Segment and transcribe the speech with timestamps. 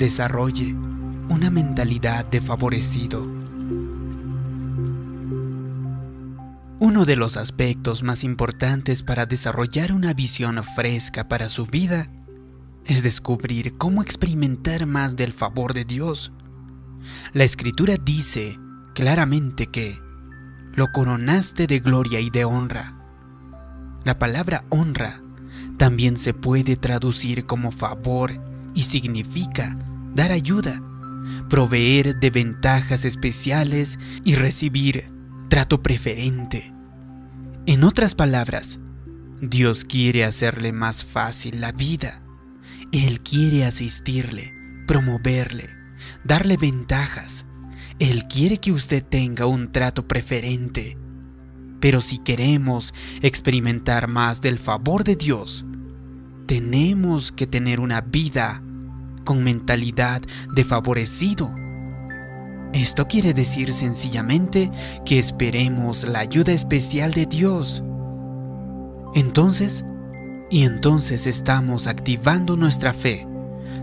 [0.00, 0.74] desarrolle
[1.28, 3.22] una mentalidad de favorecido.
[6.80, 12.10] Uno de los aspectos más importantes para desarrollar una visión fresca para su vida
[12.86, 16.32] es descubrir cómo experimentar más del favor de Dios.
[17.34, 18.58] La escritura dice
[18.94, 20.00] claramente que
[20.74, 22.96] lo coronaste de gloria y de honra.
[24.04, 25.20] La palabra honra
[25.76, 28.40] también se puede traducir como favor
[28.74, 29.76] y significa
[30.14, 30.82] dar ayuda,
[31.48, 35.10] proveer de ventajas especiales y recibir
[35.48, 36.72] trato preferente.
[37.66, 38.80] En otras palabras,
[39.40, 42.22] Dios quiere hacerle más fácil la vida.
[42.92, 44.52] Él quiere asistirle,
[44.86, 45.68] promoverle,
[46.24, 47.46] darle ventajas.
[47.98, 50.98] Él quiere que usted tenga un trato preferente.
[51.80, 52.92] Pero si queremos
[53.22, 55.64] experimentar más del favor de Dios,
[56.46, 58.62] tenemos que tener una vida
[59.24, 60.22] con mentalidad
[60.54, 61.54] de favorecido.
[62.72, 64.70] Esto quiere decir sencillamente
[65.04, 67.82] que esperemos la ayuda especial de Dios.
[69.14, 69.84] Entonces,
[70.50, 73.26] y entonces estamos activando nuestra fe,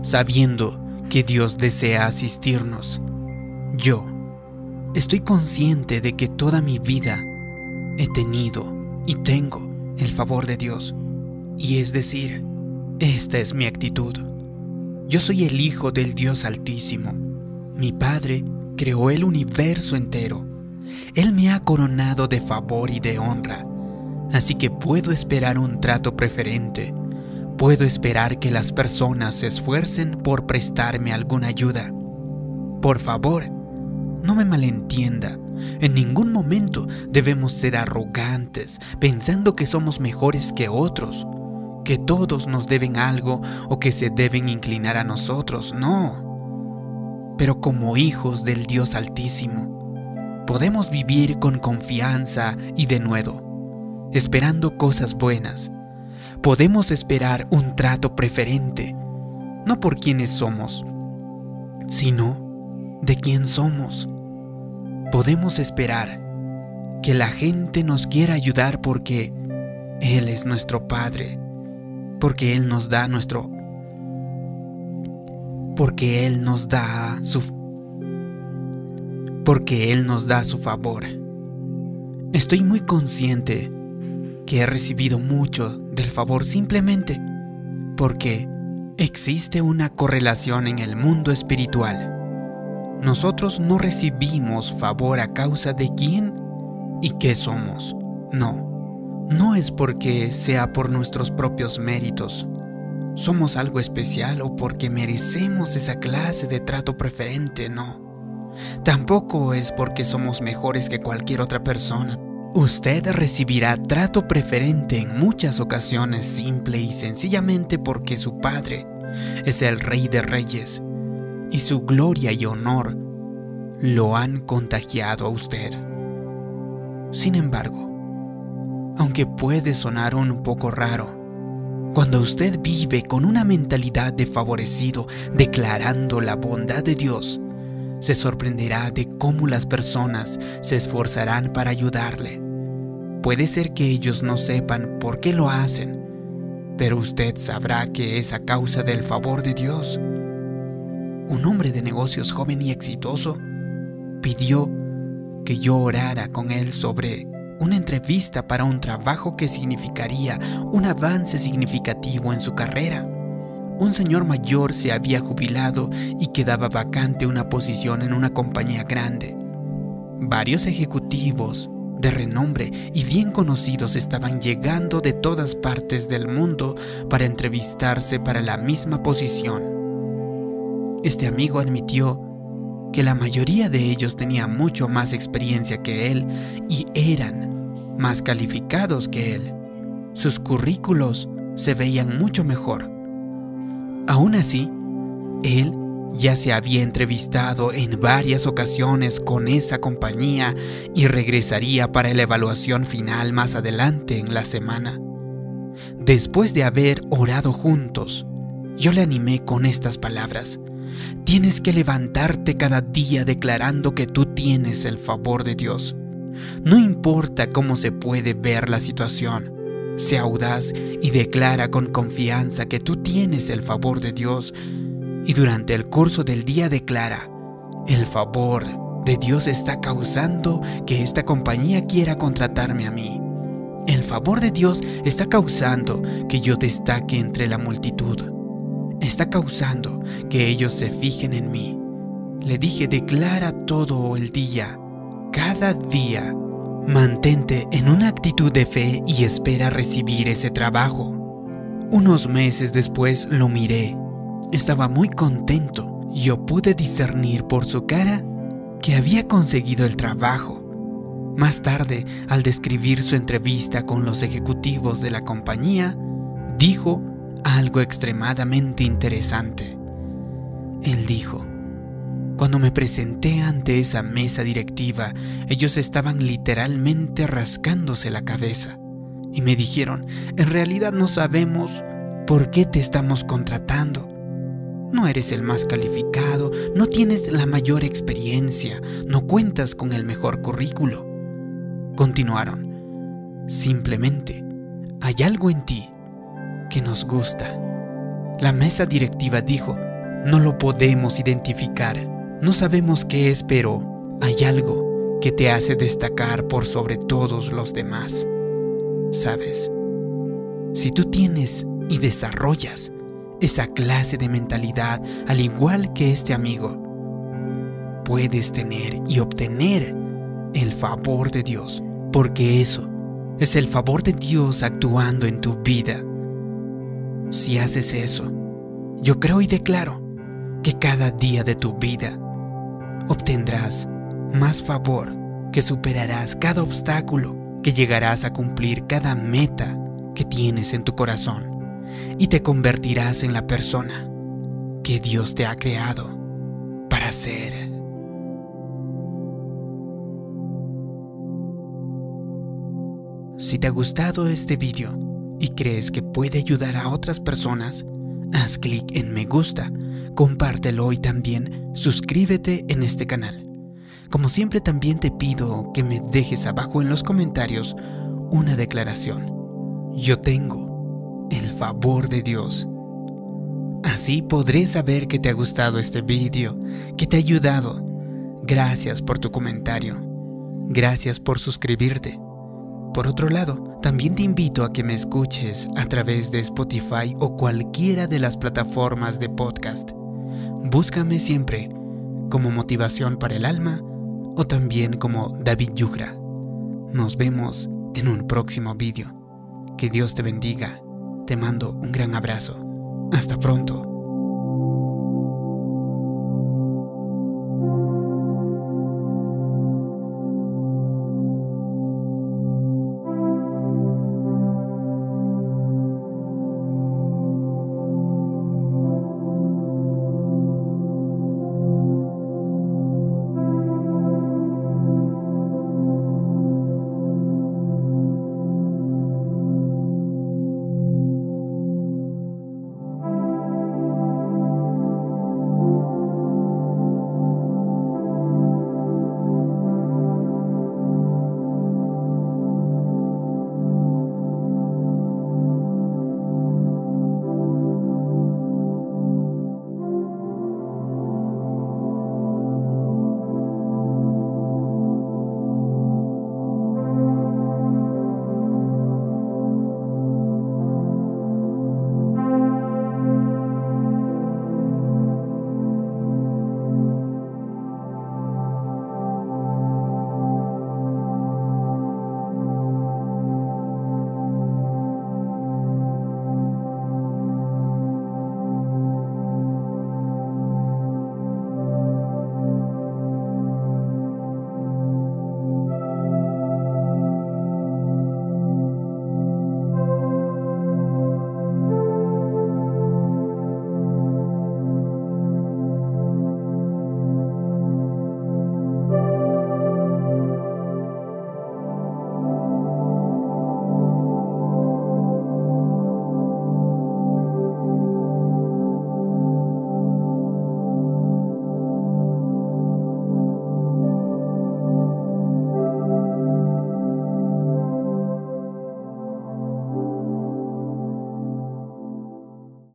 [0.02, 3.00] sabiendo que Dios desea asistirnos.
[3.74, 4.04] Yo
[4.94, 7.18] estoy consciente de que toda mi vida
[7.98, 10.94] he tenido y tengo el favor de Dios.
[11.58, 12.44] Y es decir,
[13.00, 14.16] esta es mi actitud.
[15.08, 17.14] Yo soy el Hijo del Dios Altísimo.
[17.74, 18.44] Mi Padre
[18.76, 20.46] creó el universo entero.
[21.14, 23.66] Él me ha coronado de favor y de honra.
[24.34, 26.92] Así que puedo esperar un trato preferente.
[27.56, 31.90] Puedo esperar que las personas se esfuercen por prestarme alguna ayuda.
[32.82, 35.38] Por favor, no me malentienda.
[35.80, 41.26] En ningún momento debemos ser arrogantes pensando que somos mejores que otros
[41.88, 47.32] que todos nos deben algo o que se deben inclinar a nosotros, no.
[47.38, 55.14] Pero como hijos del Dios Altísimo, podemos vivir con confianza y de nuevo, esperando cosas
[55.14, 55.72] buenas.
[56.42, 58.94] Podemos esperar un trato preferente,
[59.64, 60.84] no por quienes somos,
[61.88, 64.06] sino de quién somos.
[65.10, 66.20] Podemos esperar
[67.02, 69.32] que la gente nos quiera ayudar porque
[70.02, 71.47] Él es nuestro Padre
[72.20, 73.50] porque Él nos da nuestro...
[75.76, 77.42] Porque Él nos da su...
[79.44, 81.04] Porque Él nos da su favor.
[82.32, 83.70] Estoy muy consciente
[84.46, 87.20] que he recibido mucho del favor simplemente
[87.96, 88.48] porque
[88.96, 92.14] existe una correlación en el mundo espiritual.
[93.00, 96.34] Nosotros no recibimos favor a causa de quién
[97.00, 97.94] y qué somos.
[98.32, 98.67] No
[99.28, 102.46] no es porque sea por nuestros propios méritos.
[103.14, 108.52] Somos algo especial o porque merecemos esa clase de trato preferente, no.
[108.84, 112.18] Tampoco es porque somos mejores que cualquier otra persona.
[112.54, 118.86] Usted recibirá trato preferente en muchas ocasiones simple y sencillamente porque su Padre
[119.44, 120.82] es el Rey de Reyes
[121.50, 122.96] y su gloria y honor
[123.80, 125.70] lo han contagiado a usted.
[127.12, 127.88] Sin embargo,
[128.98, 131.16] aunque puede sonar un poco raro.
[131.94, 137.40] Cuando usted vive con una mentalidad de favorecido, declarando la bondad de Dios,
[138.00, 142.40] se sorprenderá de cómo las personas se esforzarán para ayudarle.
[143.22, 146.04] Puede ser que ellos no sepan por qué lo hacen,
[146.76, 149.98] pero usted sabrá que es a causa del favor de Dios.
[151.28, 153.38] Un hombre de negocios joven y exitoso
[154.22, 154.70] pidió
[155.44, 157.26] que yo orara con él sobre
[157.60, 160.38] una entrevista para un trabajo que significaría
[160.72, 163.02] un avance significativo en su carrera.
[163.78, 169.36] Un señor mayor se había jubilado y quedaba vacante una posición en una compañía grande.
[170.20, 176.74] Varios ejecutivos de renombre y bien conocidos estaban llegando de todas partes del mundo
[177.08, 179.78] para entrevistarse para la misma posición.
[181.04, 182.27] Este amigo admitió
[182.92, 186.26] que la mayoría de ellos tenía mucho más experiencia que él
[186.68, 189.52] y eran más calificados que él.
[190.14, 192.90] Sus currículos se veían mucho mejor.
[194.06, 194.70] Aún así,
[195.42, 195.72] él
[196.14, 200.54] ya se había entrevistado en varias ocasiones con esa compañía
[200.94, 204.98] y regresaría para la evaluación final más adelante en la semana.
[205.98, 208.26] Después de haber orado juntos,
[208.76, 210.58] yo le animé con estas palabras.
[211.24, 215.96] Tienes que levantarte cada día declarando que tú tienes el favor de Dios.
[216.62, 219.52] No importa cómo se puede ver la situación,
[219.96, 220.72] sea audaz
[221.02, 224.54] y declara con confianza que tú tienes el favor de Dios,
[225.26, 227.28] Y durante el curso del día declara,
[227.86, 228.64] el favor
[229.04, 233.20] de Dios está causando que esta compañía quiera contratarme a mí.
[233.86, 238.37] El favor de Dios está causando que yo destaque entre la multitud.
[239.08, 241.78] Está causando que ellos se fijen en mí.
[242.42, 244.78] Le dije, declara todo el día,
[245.32, 246.36] cada día.
[246.86, 251.08] Mantente en una actitud de fe y espera recibir ese trabajo.
[251.90, 253.96] Unos meses después lo miré.
[254.52, 256.02] Estaba muy contento.
[256.12, 258.22] Yo pude discernir por su cara
[258.82, 260.62] que había conseguido el trabajo.
[261.34, 265.96] Más tarde, al describir su entrevista con los ejecutivos de la compañía,
[266.58, 267.00] dijo
[267.56, 269.76] algo extremadamente interesante.
[270.82, 271.46] Él dijo,
[272.36, 275.12] cuando me presenté ante esa mesa directiva,
[275.48, 278.78] ellos estaban literalmente rascándose la cabeza
[279.32, 280.06] y me dijeron,
[280.36, 281.82] en realidad no sabemos
[282.26, 284.08] por qué te estamos contratando.
[284.92, 290.42] No eres el más calificado, no tienes la mayor experiencia, no cuentas con el mejor
[290.42, 291.06] currículo.
[291.96, 293.44] Continuaron.
[293.48, 294.44] Simplemente,
[295.00, 295.88] hay algo en ti
[296.68, 297.58] que nos gusta.
[298.40, 299.76] La mesa directiva dijo,
[300.24, 301.96] no lo podemos identificar,
[302.40, 307.72] no sabemos qué es, pero hay algo que te hace destacar por sobre todos los
[307.72, 308.26] demás.
[309.12, 309.70] ¿Sabes?
[310.74, 312.92] Si tú tienes y desarrollas
[313.40, 316.82] esa clase de mentalidad al igual que este amigo,
[318.04, 319.94] puedes tener y obtener
[320.54, 321.82] el favor de Dios
[322.12, 322.88] porque eso
[323.38, 326.02] es el favor de Dios actuando en tu vida.
[327.30, 328.32] Si haces eso,
[329.02, 330.02] yo creo y declaro
[330.62, 332.18] que cada día de tu vida
[333.08, 333.86] obtendrás
[334.32, 335.14] más favor,
[335.52, 339.78] que superarás cada obstáculo, que llegarás a cumplir cada meta
[340.14, 341.84] que tienes en tu corazón
[342.18, 344.10] y te convertirás en la persona
[344.82, 346.16] que Dios te ha creado
[346.88, 347.68] para ser.
[353.38, 355.07] Si te ha gustado este video
[355.40, 357.84] y crees que puede ayudar a otras personas,
[358.32, 359.72] haz clic en me gusta,
[360.14, 363.44] compártelo y también suscríbete en este canal.
[364.10, 367.76] Como siempre también te pido que me dejes abajo en los comentarios
[368.30, 369.32] una declaración.
[369.94, 372.66] Yo tengo el favor de Dios.
[373.84, 376.58] Así podré saber que te ha gustado este video,
[376.96, 377.84] que te ha ayudado.
[378.42, 380.02] Gracias por tu comentario.
[380.70, 382.18] Gracias por suscribirte.
[382.98, 387.36] Por otro lado, también te invito a que me escuches a través de Spotify o
[387.36, 389.92] cualquiera de las plataformas de podcast.
[390.64, 391.70] Búscame siempre
[392.28, 393.80] como motivación para el alma
[394.34, 396.16] o también como David Yugra.
[396.92, 399.14] Nos vemos en un próximo vídeo.
[399.78, 400.82] Que Dios te bendiga.
[401.24, 402.58] Te mando un gran abrazo.
[403.12, 403.87] Hasta pronto.